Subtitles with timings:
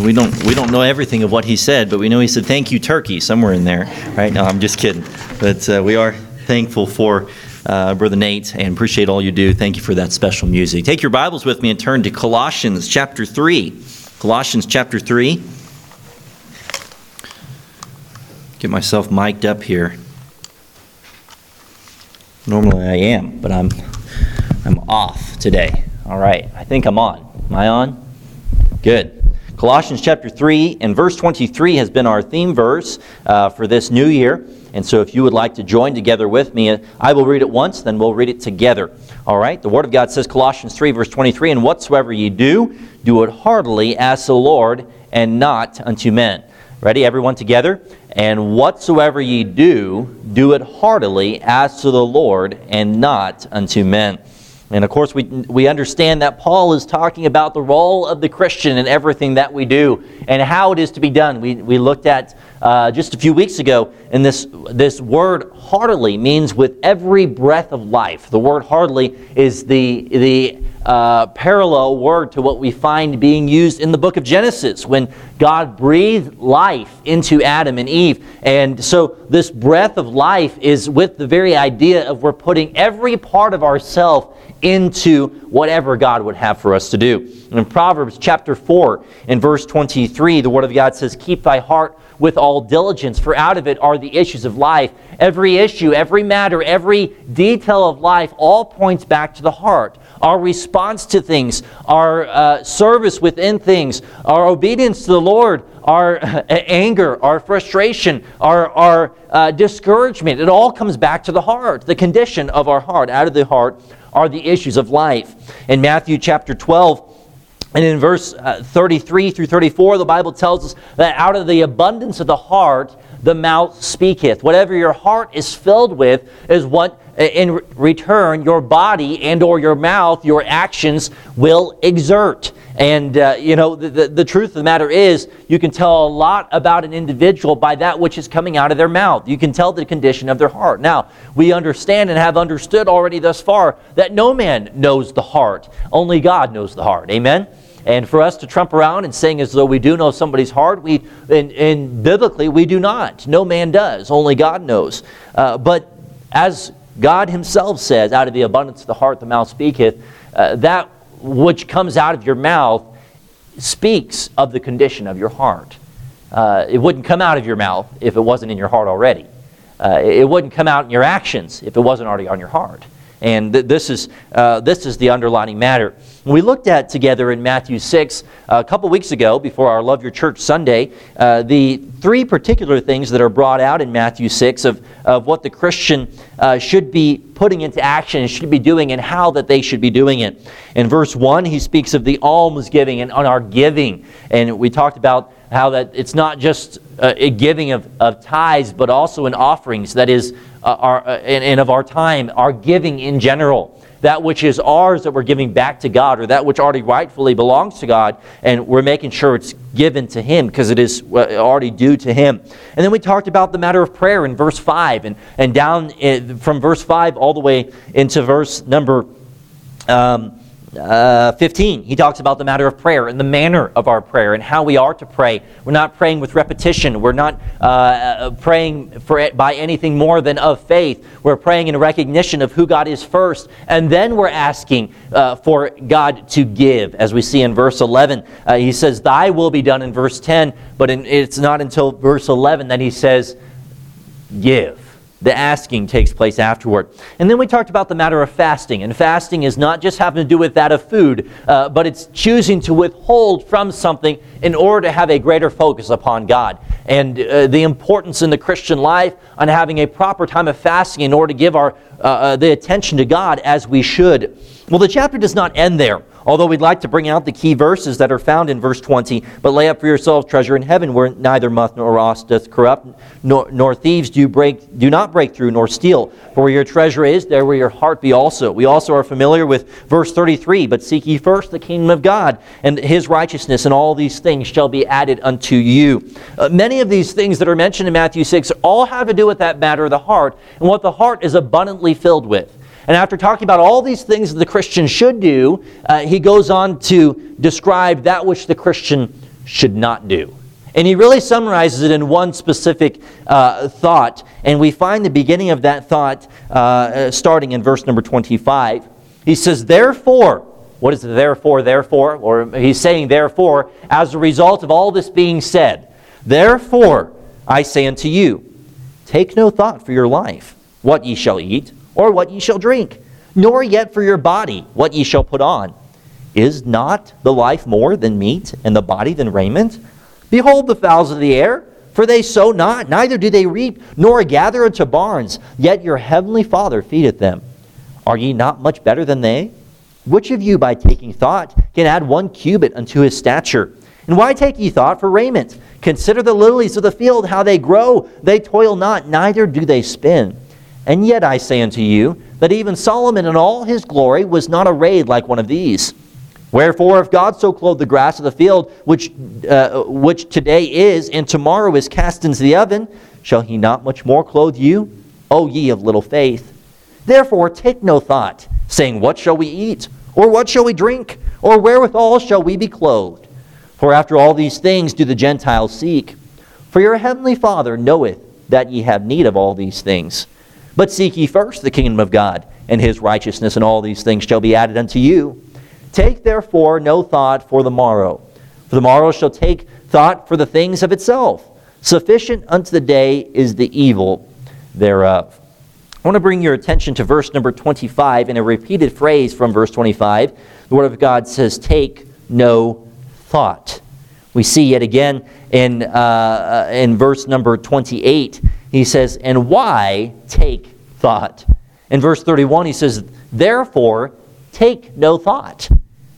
[0.00, 2.46] we don't we don't know everything of what he said, but we know he said
[2.46, 3.84] thank you turkey somewhere in there,
[4.16, 4.32] right?
[4.32, 5.04] No, I'm just kidding,
[5.38, 6.12] but uh, we are
[6.46, 7.28] thankful for
[7.66, 9.52] uh, Brother Nate and appreciate all you do.
[9.54, 10.84] Thank you for that special music.
[10.84, 13.82] Take your Bibles with me and turn to Colossians chapter three.
[14.18, 15.42] Colossians chapter three.
[18.58, 19.96] Get myself mic'd up here.
[22.46, 23.70] Normally I am, but I'm
[24.64, 25.84] I'm off today.
[26.06, 27.18] All right, I think I'm on.
[27.48, 28.06] Am I on?
[28.82, 29.19] Good.
[29.60, 34.06] Colossians chapter 3 and verse 23 has been our theme verse uh, for this new
[34.06, 34.46] year.
[34.72, 37.50] And so if you would like to join together with me, I will read it
[37.50, 38.90] once, then we'll read it together.
[39.26, 39.60] All right?
[39.60, 43.28] The Word of God says, Colossians 3, verse 23, And whatsoever ye do, do it
[43.28, 46.42] heartily as the Lord, and not unto men.
[46.80, 47.82] Ready, everyone together?
[48.12, 54.20] And whatsoever ye do, do it heartily as to the Lord, and not unto men.
[54.72, 58.28] And of course, we, we understand that Paul is talking about the role of the
[58.28, 61.40] Christian in everything that we do and how it is to be done.
[61.40, 66.16] We, we looked at uh, just a few weeks ago, and this, this word heartily
[66.16, 68.30] means with every breath of life.
[68.30, 73.80] The word heartily is the, the uh, parallel word to what we find being used
[73.80, 78.26] in the book of Genesis when God breathed life into Adam and Eve.
[78.42, 83.16] And so this breath of life is with the very idea of we're putting every
[83.16, 87.18] part of ourself into whatever God would have for us to do.
[87.50, 91.58] And In Proverbs chapter 4 in verse 23, the word of God says, Keep thy
[91.58, 94.92] heart with all diligence, for out of it are the issues of life.
[95.18, 99.98] Every issue, every matter, every detail of life all points back to the heart.
[100.20, 106.20] Our response to things, our uh, service within things, our obedience to the Lord, our
[106.48, 111.94] anger, our frustration, our, our uh, discouragement, it all comes back to the heart, the
[111.94, 113.10] condition of our heart.
[113.10, 113.80] Out of the heart
[114.12, 115.34] are the issues of life.
[115.68, 117.06] In Matthew chapter 12,
[117.74, 121.60] and in verse uh, 33 through 34, the Bible tells us that out of the
[121.60, 124.42] abundance of the heart, the mouth speaketh.
[124.42, 129.74] Whatever your heart is filled with is what in return your body and or your
[129.74, 132.52] mouth, your actions will exert.
[132.78, 136.06] And, uh, you know, the, the, the, truth of the matter is, you can tell
[136.06, 139.28] a lot about an individual by that which is coming out of their mouth.
[139.28, 140.80] You can tell the condition of their heart.
[140.80, 145.68] Now, we understand and have understood already thus far that no man knows the heart,
[145.92, 147.10] only God knows the heart.
[147.10, 147.48] Amen?
[147.86, 150.82] And for us to trump around and saying as though we do know somebody's heart,
[150.82, 153.26] we, and, and biblically, we do not.
[153.26, 155.02] No man does, only God knows.
[155.34, 155.90] Uh, but
[156.32, 160.02] as God Himself says, out of the abundance of the heart the mouth speaketh,
[160.34, 160.88] uh, that
[161.20, 162.84] which comes out of your mouth
[163.58, 165.76] speaks of the condition of your heart.
[166.30, 169.26] Uh, it wouldn't come out of your mouth if it wasn't in your heart already.
[169.78, 172.84] Uh, it wouldn't come out in your actions if it wasn't already on your heart.
[173.20, 175.94] And th- this, is, uh, this is the underlining matter.
[176.24, 180.10] We looked at together in Matthew 6 a couple weeks ago, before our Love Your
[180.10, 184.86] Church Sunday, uh, the three particular things that are brought out in Matthew 6 of,
[185.04, 189.00] of what the Christian uh, should be putting into action and should be doing and
[189.00, 190.46] how that they should be doing it.
[190.74, 194.04] In verse 1, he speaks of the almsgiving and on our giving.
[194.30, 198.72] And we talked about how that it's not just uh, a giving of, of tithes,
[198.72, 202.52] but also in offerings, that is, uh, our, uh, and, and of our time, our
[202.52, 206.44] giving in general that which is ours that we're giving back to God, or that
[206.44, 210.70] which already rightfully belongs to God, and we're making sure it's given to Him because
[210.70, 212.40] it is uh, already due to Him.
[212.40, 215.90] And then we talked about the matter of prayer in verse 5, and, and down
[215.90, 219.04] in, from verse 5 all the way into verse number.
[219.88, 220.39] Um,
[220.78, 224.34] uh, 15, he talks about the matter of prayer and the manner of our prayer
[224.34, 225.42] and how we are to pray.
[225.64, 227.00] We're not praying with repetition.
[227.00, 231.04] We're not uh, uh praying for it by anything more than of faith.
[231.24, 235.70] We're praying in recognition of who God is first, and then we're asking uh, for
[235.70, 236.94] God to give.
[236.94, 240.20] As we see in verse 11, uh, he says, Thy will be done in verse
[240.20, 243.36] 10, but in, it's not until verse 11 that he says,
[244.40, 244.89] Give.
[245.22, 246.88] The asking takes place afterward.
[247.18, 248.82] And then we talked about the matter of fasting.
[248.82, 252.06] And fasting is not just having to do with that of food, uh, but it's
[252.14, 256.58] choosing to withhold from something in order to have a greater focus upon God.
[256.86, 261.04] And uh, the importance in the Christian life on having a proper time of fasting
[261.04, 264.38] in order to give our, uh, uh the attention to God as we should.
[264.70, 266.02] Well, the chapter does not end there.
[266.26, 269.24] Although we'd like to bring out the key verses that are found in verse 20,
[269.40, 272.86] but lay up for yourselves treasure in heaven where neither moth nor rust doth corrupt,
[273.22, 276.08] nor, nor thieves do, break, do not break through nor steal.
[276.34, 278.52] For where your treasure is, there will your heart be also.
[278.52, 282.38] We also are familiar with verse 33, but seek ye first the kingdom of God
[282.62, 286.14] and his righteousness, and all these things shall be added unto you.
[286.36, 289.26] Uh, many of these things that are mentioned in Matthew 6 all have to do
[289.26, 292.59] with that matter of the heart and what the heart is abundantly filled with.
[292.90, 296.50] And after talking about all these things that the Christian should do, uh, he goes
[296.50, 299.14] on to describe that which the Christian
[299.44, 300.34] should not do.
[300.74, 304.26] And he really summarizes it in one specific uh, thought.
[304.42, 308.88] And we find the beginning of that thought uh, uh starting in verse number 25.
[309.24, 310.40] He says, Therefore,
[310.80, 312.16] what is the therefore, therefore?
[312.16, 315.94] Or he's saying, Therefore, as a result of all this being said,
[316.26, 317.12] Therefore,
[317.46, 318.52] I say unto you,
[319.06, 322.98] take no thought for your life, what ye shall eat, or what ye shall drink,
[323.34, 325.74] nor yet for your body, what ye shall put on.
[326.34, 329.78] Is not the life more than meat, and the body than raiment?
[330.30, 331.62] Behold the fowls of the air,
[331.92, 336.42] for they sow not, neither do they reap, nor gather into barns, yet your heavenly
[336.42, 337.42] Father feedeth them.
[338.06, 339.50] Are ye not much better than they?
[340.06, 343.76] Which of you, by taking thought, can add one cubit unto his stature?
[344.06, 345.58] And why take ye thought for raiment?
[345.82, 348.08] Consider the lilies of the field, how they grow.
[348.22, 350.40] They toil not, neither do they spin.
[350.86, 354.66] And yet I say unto you, that even Solomon in all his glory was not
[354.66, 355.94] arrayed like one of these.
[356.52, 359.12] Wherefore, if God so clothed the grass of the field, which,
[359.48, 362.88] uh, which today is and tomorrow is cast into the oven,
[363.22, 364.90] shall he not much more clothe you,
[365.30, 366.52] O ye of little faith?
[367.06, 369.88] Therefore, take no thought, saying, What shall we eat?
[370.14, 371.18] Or what shall we drink?
[371.40, 373.28] Or wherewithal shall we be clothed?
[373.76, 376.16] For after all these things do the Gentiles seek.
[376.70, 378.18] For your heavenly Father knoweth
[378.48, 380.26] that ye have need of all these things.
[380.76, 384.24] But seek ye first the kingdom of God and his righteousness, and all these things
[384.24, 385.42] shall be added unto you.
[385.92, 388.20] Take therefore no thought for the morrow,
[388.68, 391.50] for the morrow shall take thought for the things of itself.
[391.82, 394.28] Sufficient unto the day is the evil
[394.74, 395.38] thereof.
[396.02, 399.52] I want to bring your attention to verse number 25 in a repeated phrase from
[399.52, 400.38] verse 25.
[400.68, 402.88] The Word of God says, Take no
[403.26, 403.80] thought.
[404.32, 408.40] We see yet again in, uh, uh in verse number 28,
[408.70, 410.66] he says, And why take
[410.98, 411.44] thought?
[411.90, 414.12] In verse 31, he says, Therefore,
[414.52, 415.68] take no thought.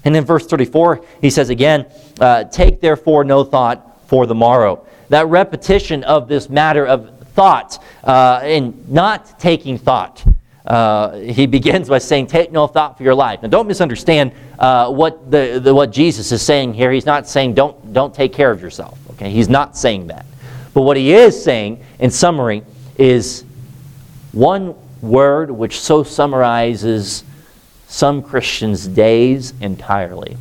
[0.05, 1.87] And in verse 34, he says again,
[2.21, 4.87] uh, Take therefore no thought for the morrow.
[5.09, 10.25] That repetition of this matter of thought uh, and not taking thought.
[10.67, 13.43] Uh, he begins by saying, Take no thought for your life.
[13.43, 16.93] Now, don't misunderstand uh, what, the, the, what Jesus is saying here.
[16.93, 18.99] He's not saying, don't, don't take care of yourself.
[19.11, 19.31] Okay?
[19.31, 20.27] He's not saying that.
[20.75, 22.63] But what he is saying, in summary,
[22.97, 23.45] is
[24.33, 27.25] one word which so summarizes
[27.89, 30.37] some Christians' days entirely.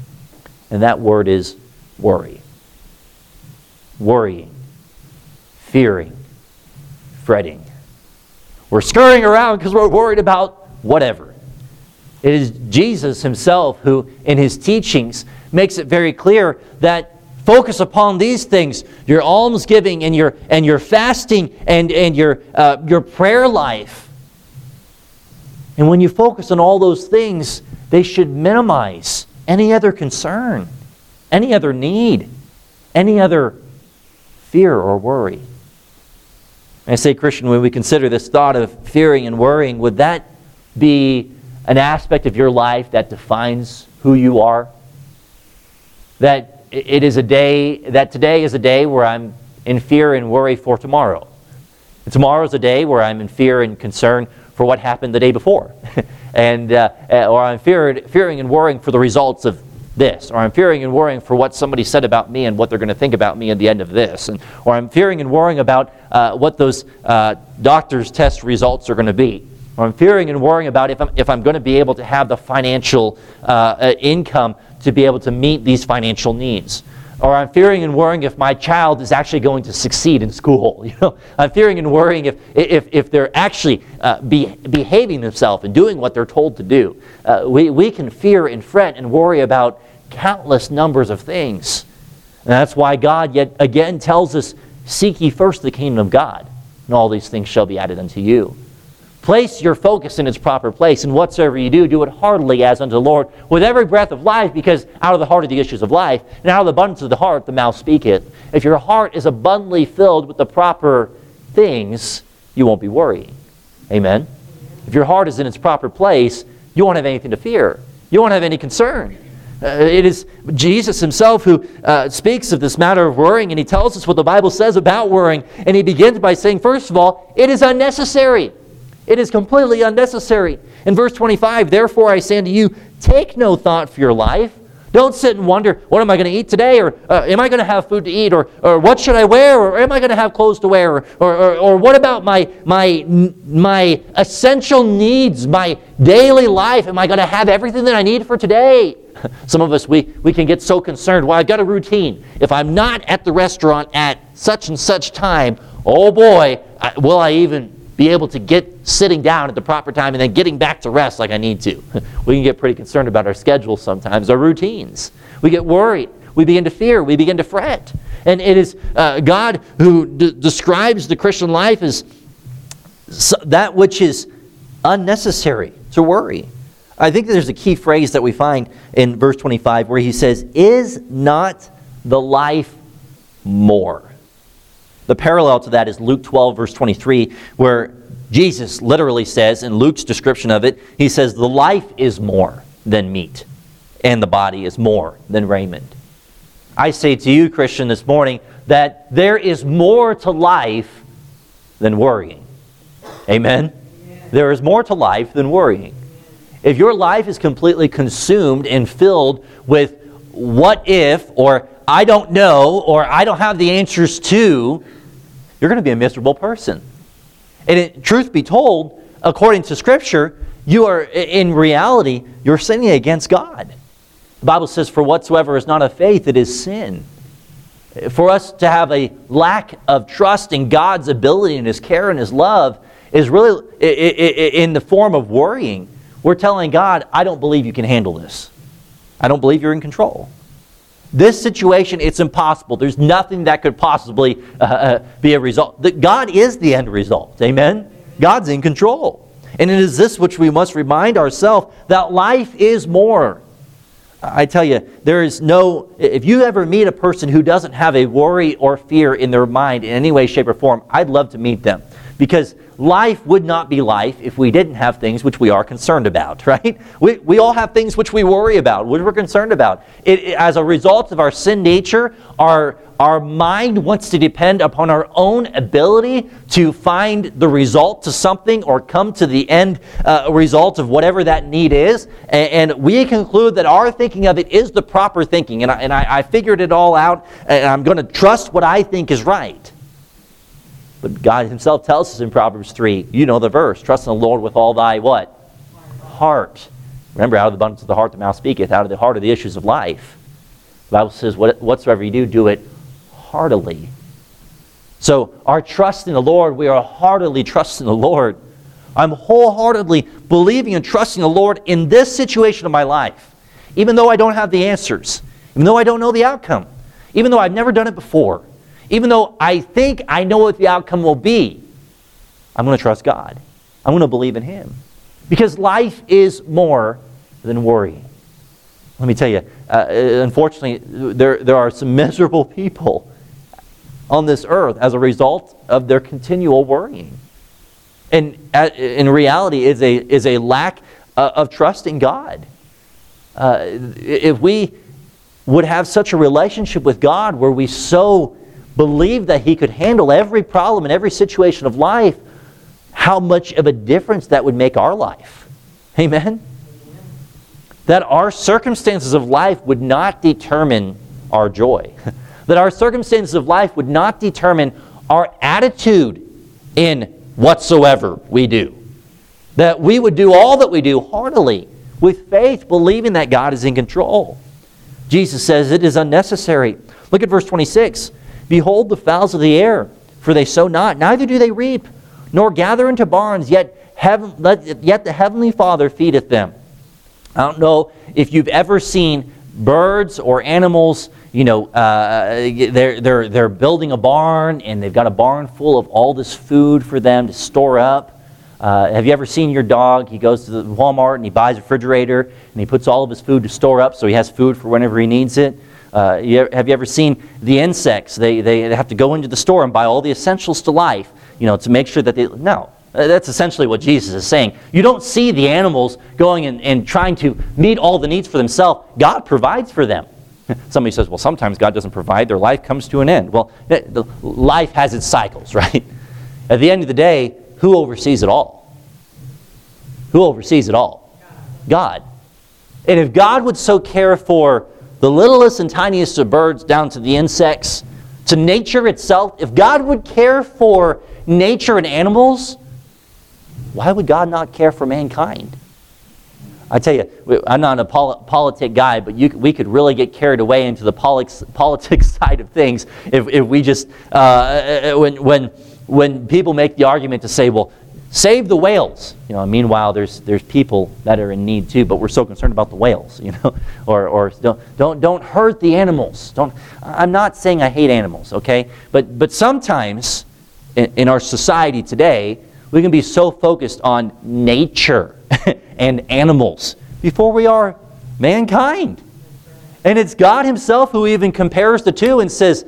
[0.70, 1.58] And that word is
[2.00, 2.42] worry.
[4.00, 4.54] Worrying,
[5.60, 6.16] fearing,
[7.24, 7.64] fretting.
[8.70, 11.36] We're scurrying around because we're worried about whatever.
[12.24, 18.18] It is Jesus himself who, in his teachings, makes it very clear that focus upon
[18.18, 23.48] these things your almsgiving and your, and your fasting and, and your, uh, your prayer
[23.48, 24.10] life
[25.78, 30.68] and when you focus on all those things, they should minimize any other concern,
[31.32, 32.30] any other need,
[32.94, 33.56] any other
[34.50, 35.42] fear or worry.
[36.88, 40.30] I say, Christian, when we consider this thought of fearing and worrying, would that
[40.78, 41.32] be
[41.66, 44.68] an aspect of your life that defines who you are?
[46.20, 49.34] That it is a day, that today is a day where I'm
[49.66, 51.28] in fear and worry for tomorrow.
[52.10, 55.32] Tomorrow is a day where I'm in fear and concern for what happened the day
[55.32, 55.74] before.
[56.34, 59.62] and, uh, uh, or I'm fearing, fearing and worrying for the results of
[59.98, 62.80] this, or I'm fearing and worrying for what somebody said about me and what they're
[62.80, 65.30] going to think about me at the end of this, and, or I'm fearing and
[65.30, 69.94] worrying about uh, what those uh, doctor's test results are going to be, or I'm
[69.94, 72.38] fearing and worrying about if I'm, if I'm going to be able to have the
[72.38, 76.84] financial uh, uh, income to be able to meet these financial needs
[77.22, 80.84] or I'm fearing and worrying if my child is actually going to succeed in school.
[80.92, 85.64] You know, I'm fearing and worrying if, if, if they're actually uh, be, behaving themselves
[85.64, 87.02] and doing what they're told to do.
[87.24, 91.86] Uh, we, we can fear and fret and worry about countless numbers of things.
[92.44, 96.48] And that's why God yet again tells us, Seek ye first the kingdom of God,
[96.88, 98.58] and all these things shall be added unto you.
[99.22, 102.82] Place your focus in its proper place, and whatsoever you do, do it heartily as
[102.82, 105.60] unto the Lord, with every breath of life, because out of the heart are the
[105.60, 108.34] issues of life, and out of the abundance of the heart the mouth speaketh.
[108.52, 111.12] If your heart is abundantly filled with the proper
[111.54, 112.24] things,
[112.56, 113.36] you won't be worrying.
[113.92, 114.28] Amen?
[114.88, 117.80] If your heart is in its proper place, you won't have anything to fear.
[118.10, 119.18] You won't have any concern.
[119.62, 120.26] Uh, it is
[120.56, 124.16] Jesus himself who uh, speaks of this matter of worrying, and he tells us what
[124.16, 125.44] the Bible says about worrying.
[125.68, 128.52] And he begins by saying, first of all, it is unnecessary.
[129.12, 130.58] It is completely unnecessary.
[130.86, 134.58] In verse 25, therefore I say unto you, take no thought for your life.
[134.94, 136.80] Don't sit and wonder, what am I going to eat today?
[136.80, 138.32] Or uh, am I going to have food to eat?
[138.32, 139.60] Or, or what should I wear?
[139.60, 140.92] Or am I going to have clothes to wear?
[140.92, 146.88] Or, or, or, or what about my, my, my essential needs, my daily life?
[146.88, 148.96] Am I going to have everything that I need for today?
[149.46, 151.28] Some of us, we, we can get so concerned.
[151.28, 152.24] Well, I've got a routine.
[152.40, 157.20] If I'm not at the restaurant at such and such time, oh boy, I, will
[157.20, 160.58] I even be able to get sitting down at the proper time and then getting
[160.58, 161.84] back to rest like I need to?
[162.26, 165.12] we can get pretty concerned about our schedules sometimes, our routines.
[165.42, 166.10] We get worried.
[166.36, 167.04] We begin to fear.
[167.04, 167.94] We begin to fret.
[168.26, 172.04] And it is uh, God who d- describes the Christian life as
[173.46, 174.28] that which is
[174.86, 176.48] unnecessary to worry.
[176.98, 180.44] I think there's a key phrase that we find in verse 25 where he says,
[180.54, 181.70] Is not
[182.06, 182.74] the life
[183.44, 184.11] more?
[185.12, 187.92] The parallel to that is Luke 12, verse 23, where
[188.32, 193.12] Jesus literally says, in Luke's description of it, he says, The life is more than
[193.12, 193.44] meat,
[194.06, 195.96] and the body is more than raiment.
[196.78, 201.04] I say to you, Christian, this morning, that there is more to life
[201.80, 202.48] than worrying.
[203.28, 203.74] Amen?
[204.32, 205.94] There is more to life than worrying.
[206.64, 209.94] If your life is completely consumed and filled with
[210.32, 214.86] what if, or I don't know, or I don't have the answers to,
[215.62, 216.82] you're going to be a miserable person.
[217.68, 223.30] And it, truth be told, according to Scripture, you are, in reality, you're sinning against
[223.30, 223.74] God.
[224.40, 227.06] The Bible says, For whatsoever is not of faith, it is sin.
[228.10, 232.18] For us to have a lack of trust in God's ability and His care and
[232.18, 232.80] His love
[233.12, 235.88] is really in the form of worrying.
[236.24, 238.50] We're telling God, I don't believe you can handle this.
[239.20, 240.30] I don't believe you're in control.
[241.14, 242.78] This situation, it's impossible.
[242.78, 245.82] There's nothing that could possibly uh, uh be a result.
[245.82, 247.42] That God is the end result.
[247.42, 247.92] Amen?
[248.20, 249.28] God's in control.
[249.60, 253.42] And it is this which we must remind ourselves that life is more.
[254.24, 257.96] I tell you, there is no, if you ever meet a person who doesn't have
[257.96, 261.32] a worry or fear in their mind in any way, shape, or form, I'd love
[261.32, 261.82] to meet them.
[262.22, 266.06] Because life would not be life if we didn't have things which we are concerned
[266.06, 266.80] about, right?
[267.00, 269.84] We, we all have things which we worry about, which we're concerned about.
[270.06, 274.62] It, it, as a result of our sin nature, our, our mind wants to depend
[274.62, 279.80] upon our own ability to find the result to something or come to the end
[280.06, 282.08] uh, result of whatever that need is.
[282.30, 285.64] And, and, we conclude that our thinking of it is the proper thinking.
[285.64, 288.64] And I, and I, I figured it all out, and I'm going to trust what
[288.64, 289.71] I think is right.
[291.02, 294.26] But God himself tells us in Proverbs 3, you know the verse, trust in the
[294.26, 295.38] Lord with all thy what?
[296.04, 296.70] Heart.
[297.16, 299.18] Remember, out of the abundance of the heart the mouth speaketh, out of the heart
[299.18, 300.18] are the issues of life.
[300.90, 302.62] The Bible says, whatsoever you do, do it
[303.14, 303.90] heartily.
[305.00, 308.38] So our trust in the Lord, we are heartily trusting the Lord.
[308.96, 313.34] I'm wholeheartedly believing and trusting the Lord in this situation of my life,
[313.76, 315.24] even though I don't have the answers,
[315.56, 316.68] even though I don't know the outcome,
[317.14, 318.44] even though I've never done it before.
[318.92, 321.64] Even though I think I know what the outcome will be,
[322.56, 323.40] I'm going to trust God.
[323.86, 324.76] I'm going to believe in Him.
[325.30, 327.00] Because life is more
[327.42, 328.00] than worry.
[329.00, 330.78] Let me tell you, uh, unfortunately,
[331.14, 333.10] there, there are some miserable people
[334.10, 337.18] on this earth as a result of their continual worrying.
[338.12, 340.82] And uh, in reality, is a, is a lack
[341.16, 342.46] uh, of trust in God.
[343.38, 344.74] Uh, if we
[345.46, 348.36] would have such a relationship with God where we so
[348.76, 352.18] believed that he could handle every problem in every situation of life,
[352.94, 355.48] how much of a difference that would make our life.
[356.00, 356.42] Amen?
[357.86, 360.98] That our circumstances of life would not determine
[361.32, 361.94] our joy.
[362.48, 364.74] that our circumstances of life would not determine
[365.10, 366.28] our attitude
[366.76, 367.04] in
[367.36, 368.76] whatsoever we do.
[369.56, 371.68] That we would do all that we do heartily,
[372.00, 374.40] with faith, believing that God is in control.
[375.08, 376.78] Jesus says it is unnecessary.
[377.12, 378.12] Look at verse 26.
[378.52, 379.90] Behold the fowls of the air,
[380.20, 381.88] for they sow not, neither do they reap,
[382.34, 384.36] nor gather into barns, yet, heaven,
[384.82, 386.54] yet the heavenly Father feedeth them.
[387.34, 393.30] I don't know if you've ever seen birds or animals, you know, uh, they're, they're,
[393.30, 397.00] they're building a barn and they've got a barn full of all this food for
[397.00, 398.22] them to store up.
[398.60, 400.10] Uh, have you ever seen your dog?
[400.10, 403.10] He goes to the Walmart and he buys a refrigerator and he puts all of
[403.10, 405.58] his food to store up so he has food for whenever he needs it.
[405.94, 408.16] Uh, you, have you ever seen the insects?
[408.16, 411.10] They, they have to go into the store and buy all the essentials to life,
[411.40, 412.28] you know, to make sure that they.
[412.28, 412.70] No.
[412.94, 414.58] Uh, that's essentially what Jesus is saying.
[414.74, 418.38] You don't see the animals going and, and trying to meet all the needs for
[418.38, 418.86] themselves.
[418.98, 420.06] God provides for them.
[420.70, 423.32] Somebody says, well, sometimes God doesn't provide, their life comes to an end.
[423.32, 423.52] Well,
[424.22, 425.84] life has its cycles, right?
[426.50, 428.76] At the end of the day, who oversees it all?
[430.12, 431.18] Who oversees it all?
[431.70, 432.04] God.
[432.88, 434.66] And if God would so care for
[435.02, 437.84] the littlest and tiniest of birds down to the insects,
[438.28, 442.56] to nature itself, if God would care for nature and animals,
[443.74, 445.58] why would God not care for mankind?
[446.70, 450.14] I tell you, I'm not a pol- politic guy, but you, we could really get
[450.14, 455.22] carried away into the politics, politics side of things if, if we just, uh, when,
[455.22, 455.46] when,
[455.88, 457.74] when people make the argument to say, well,
[458.12, 459.16] save the whales.
[459.28, 462.52] You know, meanwhile, there's, there's people that are in need too, but we're so concerned
[462.52, 463.56] about the whales, you know,
[463.88, 466.32] or, or don't, don't, don't hurt the animals.
[466.32, 466.54] Don't,
[466.84, 468.70] I'm not saying I hate animals, okay?
[468.92, 470.26] But, but sometimes
[470.76, 472.38] in, in our society today,
[472.70, 475.16] we can be so focused on nature
[475.78, 477.76] and animals before we are
[478.20, 479.02] mankind.
[479.84, 482.66] And it's God Himself who even compares the two and says,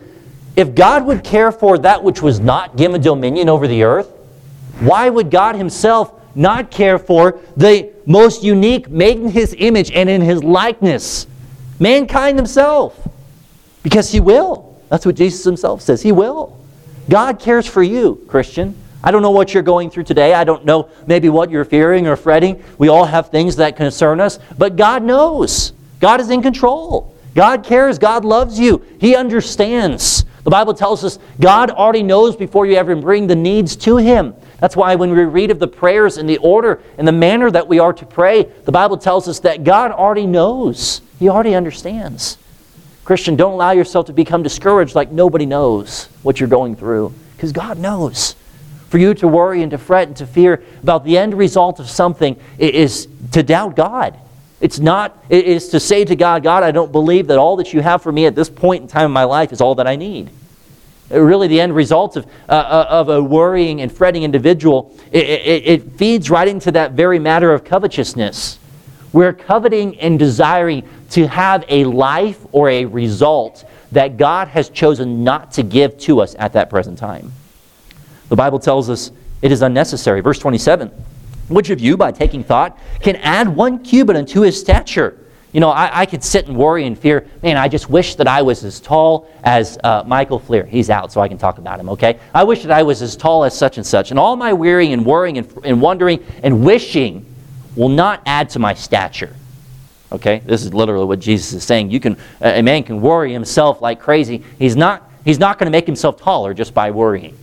[0.55, 4.12] if God would care for that which was not given dominion over the earth,
[4.83, 10.09] why would God Himself not care for the most unique, made in His image and
[10.09, 11.27] in His likeness,
[11.79, 13.07] mankind Himself?
[13.81, 14.79] Because He will.
[14.89, 16.01] That's what Jesus Himself says.
[16.01, 16.57] He will.
[17.09, 18.75] God cares for you, Christian.
[19.03, 20.33] I don't know what you're going through today.
[20.33, 22.63] I don't know maybe what you're fearing or fretting.
[22.77, 25.73] We all have things that concern us, but God knows.
[25.99, 27.13] God is in control.
[27.35, 27.99] God cares.
[27.99, 28.83] God loves you.
[28.99, 30.25] He understands.
[30.43, 34.33] The Bible tells us God already knows before you ever bring the needs to Him.
[34.63, 37.67] That's why when we read of the prayers and the order and the manner that
[37.67, 41.01] we are to pray, the Bible tells us that God already knows.
[41.19, 42.37] He already understands.
[43.03, 47.51] Christian, don't allow yourself to become discouraged like nobody knows what you're going through, because
[47.51, 48.37] God knows.
[48.87, 51.89] For you to worry and to fret and to fear about the end result of
[51.89, 54.17] something is to doubt God.
[54.61, 57.73] It's not, it is to say to God, God, I don't believe that all that
[57.73, 59.87] you have for me at this point in time in my life is all that
[59.87, 60.29] I need.
[61.13, 65.67] Really, the end result of, uh, uh, of a worrying and fretting individual, it, it,
[65.67, 68.59] it feeds right into that very matter of covetousness.
[69.11, 75.23] We're coveting and desiring to have a life or a result that God has chosen
[75.23, 77.31] not to give to us at that present time.
[78.29, 79.11] The Bible tells us
[79.43, 80.21] it is unnecessary.
[80.21, 80.89] Verse 27
[81.49, 85.22] Which of you, by taking thought, can add one cubit unto his stature?
[85.53, 88.27] You know, I, I could sit and worry and fear, man, I just wish that
[88.27, 90.65] I was as tall as uh, Michael Fleer.
[90.65, 92.19] He's out, so I can talk about him, okay?
[92.33, 94.09] I wish that I was as tall as such and such.
[94.11, 97.25] And all my wearying and worrying and, and wondering and wishing
[97.75, 99.35] will not add to my stature.
[100.11, 100.41] Okay?
[100.45, 101.91] This is literally what Jesus is saying.
[101.91, 104.43] You can, a man can worry himself like crazy.
[104.59, 107.37] He's not, he's not going to make himself taller just by worrying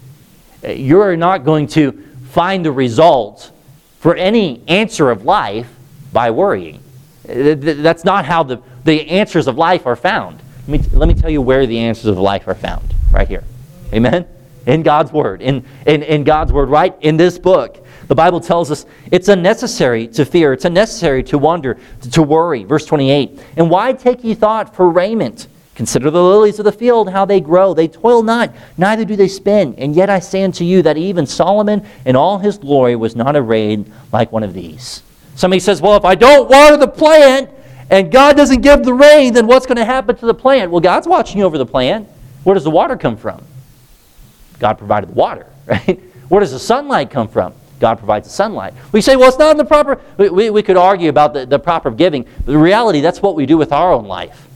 [0.63, 1.93] you're not going to
[2.31, 3.51] find the result
[3.99, 5.69] for any answer of life
[6.13, 6.81] by worrying.
[7.25, 10.41] That's not how the, the answers of life are found.
[10.67, 12.95] Let me, let me tell you where the answers of life are found.
[13.11, 13.45] Right here.
[13.93, 14.27] Amen?
[14.67, 15.43] In God's Word.
[15.43, 17.85] In, in, in God's Word, right in this book.
[18.09, 22.65] The Bible tells us it's unnecessary to fear, it's unnecessary to wonder, to, to worry.
[22.65, 25.47] Verse 28 And why take ye thought for raiment?
[25.77, 27.73] Consider the lilies of the field, how they grow.
[27.73, 29.75] They toil not, neither do they spin.
[29.79, 33.37] And yet I say unto you that even Solomon in all his glory was not
[33.37, 35.03] arrayed like one of these.
[35.41, 37.49] Somebody says, Well, if I don't water the plant
[37.89, 40.71] and God doesn't give the rain, then what's going to happen to the plant?
[40.71, 42.07] Well, God's watching over the plant.
[42.45, 43.43] Where does the water come from?
[44.59, 45.99] God provided the water, right?
[46.29, 47.55] Where does the sunlight come from?
[47.79, 48.75] God provides the sunlight.
[48.93, 49.99] We say, well, it's not in the proper.
[50.19, 52.25] We, we, we could argue about the, the proper giving.
[52.45, 54.47] But the reality, that's what we do with our own life.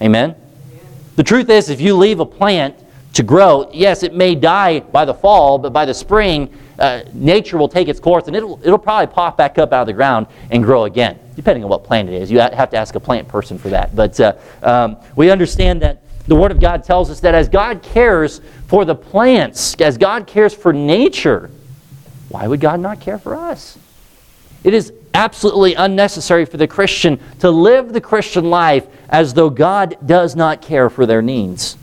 [0.00, 0.34] Amen?
[1.16, 2.74] The truth is, if you leave a plant
[3.12, 6.48] to grow, yes, it may die by the fall, but by the spring,
[6.80, 9.86] uh, nature will take its course and it'll, it'll probably pop back up out of
[9.86, 12.30] the ground and grow again, depending on what plant it is.
[12.30, 13.94] You have to ask a plant person for that.
[13.94, 17.82] But uh, um, we understand that the Word of God tells us that as God
[17.82, 21.50] cares for the plants, as God cares for nature,
[22.28, 23.78] why would God not care for us?
[24.62, 29.96] It is absolutely unnecessary for the Christian to live the Christian life as though God
[30.06, 31.76] does not care for their needs.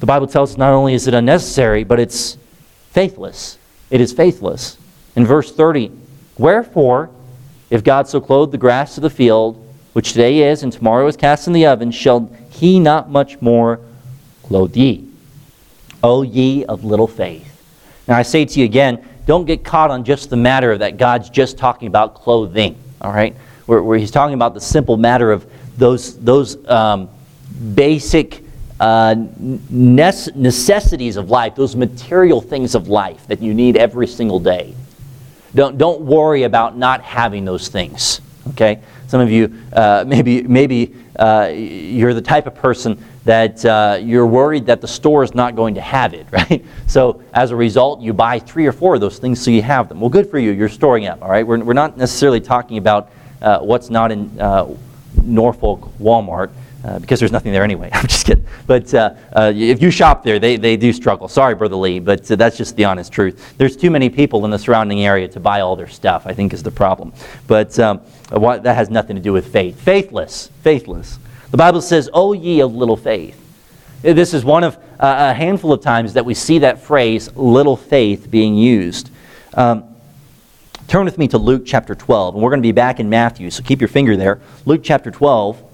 [0.00, 2.38] The Bible tells us not only is it unnecessary, but it's
[2.98, 3.58] faithless.
[3.90, 4.76] It is faithless.
[5.14, 5.92] In verse 30,
[6.36, 7.10] wherefore,
[7.70, 9.54] if God so clothed the grass of the field,
[9.92, 13.78] which today is and tomorrow is cast in the oven, shall he not much more
[14.42, 15.08] clothe ye?
[16.02, 17.46] O ye of little faith.
[18.08, 20.96] Now I say to you again, don't get caught on just the matter of that
[20.96, 23.36] God's just talking about clothing, all right?
[23.66, 27.08] Where, where he's talking about the simple matter of those, those um,
[27.76, 28.42] basic
[28.80, 29.14] uh,
[29.70, 34.74] necessities of life, those material things of life that you need every single day.
[35.54, 38.80] Don't, don't worry about not having those things, okay?
[39.08, 44.26] Some of you, uh, maybe, maybe uh, you're the type of person that uh, you're
[44.26, 46.64] worried that the store is not going to have it, right?
[46.86, 49.88] So as a result, you buy three or four of those things so you have
[49.88, 50.00] them.
[50.00, 50.52] Well, good for you.
[50.52, 51.46] You're storing up, all right?
[51.46, 53.10] We're, we're not necessarily talking about
[53.42, 54.72] uh, what's not in uh,
[55.22, 56.50] Norfolk Walmart.
[56.88, 57.90] Uh, because there's nothing there anyway.
[57.92, 58.46] I'm just kidding.
[58.66, 61.28] But uh, uh, if you shop there, they, they do struggle.
[61.28, 63.54] Sorry, Brother Lee, but uh, that's just the honest truth.
[63.58, 66.54] There's too many people in the surrounding area to buy all their stuff, I think
[66.54, 67.12] is the problem.
[67.46, 69.78] But um, that has nothing to do with faith.
[69.80, 71.18] Faithless, faithless.
[71.50, 73.44] The Bible says, O ye of little faith.
[74.00, 77.76] This is one of uh, a handful of times that we see that phrase, little
[77.76, 79.10] faith, being used.
[79.54, 79.84] Um,
[80.86, 83.50] turn with me to Luke chapter 12, and we're going to be back in Matthew,
[83.50, 84.40] so keep your finger there.
[84.64, 85.67] Luke chapter 12.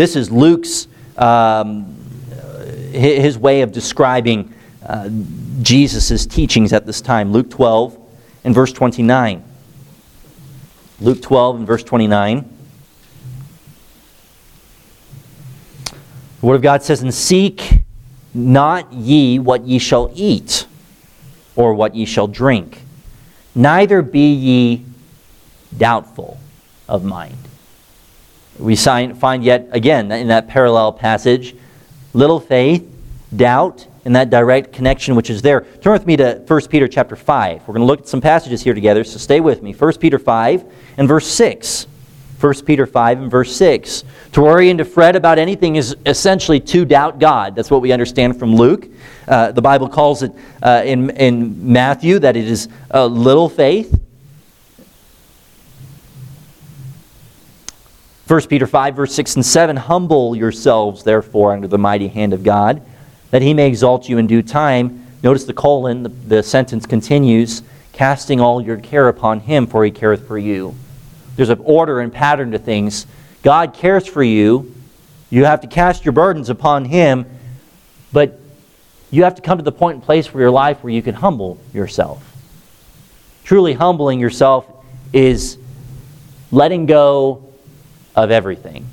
[0.00, 1.94] This is Luke's um,
[2.90, 5.10] his way of describing uh,
[5.60, 7.32] Jesus' teachings at this time.
[7.32, 7.98] Luke 12
[8.44, 9.44] and verse 29.
[11.02, 12.48] Luke 12 and verse 29.
[15.84, 15.94] The
[16.40, 17.80] Word of God says, And seek
[18.32, 20.64] not ye what ye shall eat,
[21.56, 22.84] or what ye shall drink,
[23.54, 24.84] neither be ye
[25.76, 26.40] doubtful
[26.88, 27.49] of mind.
[28.60, 31.56] We find yet again in that parallel passage
[32.12, 32.86] little faith,
[33.34, 35.62] doubt, and that direct connection which is there.
[35.82, 37.60] Turn with me to 1 Peter chapter 5.
[37.60, 39.72] We're going to look at some passages here together, so stay with me.
[39.72, 40.64] 1 Peter 5
[40.96, 41.86] and verse 6.
[42.40, 44.04] 1 Peter 5 and verse 6.
[44.32, 47.54] To worry and to fret about anything is essentially to doubt God.
[47.54, 48.88] That's what we understand from Luke.
[49.28, 54.00] Uh, the Bible calls it uh, in, in Matthew that it is a little faith.
[58.30, 62.44] 1 Peter 5, verse 6 and 7 Humble yourselves, therefore, under the mighty hand of
[62.44, 62.80] God,
[63.32, 65.04] that he may exalt you in due time.
[65.24, 69.90] Notice the colon, the, the sentence continues, casting all your care upon him, for he
[69.90, 70.76] careth for you.
[71.34, 73.04] There's an order and pattern to things.
[73.42, 74.76] God cares for you.
[75.30, 77.26] You have to cast your burdens upon him,
[78.12, 78.38] but
[79.10, 81.16] you have to come to the point and place for your life where you can
[81.16, 82.22] humble yourself.
[83.42, 84.66] Truly humbling yourself
[85.12, 85.58] is
[86.52, 87.49] letting go
[88.14, 88.86] of everything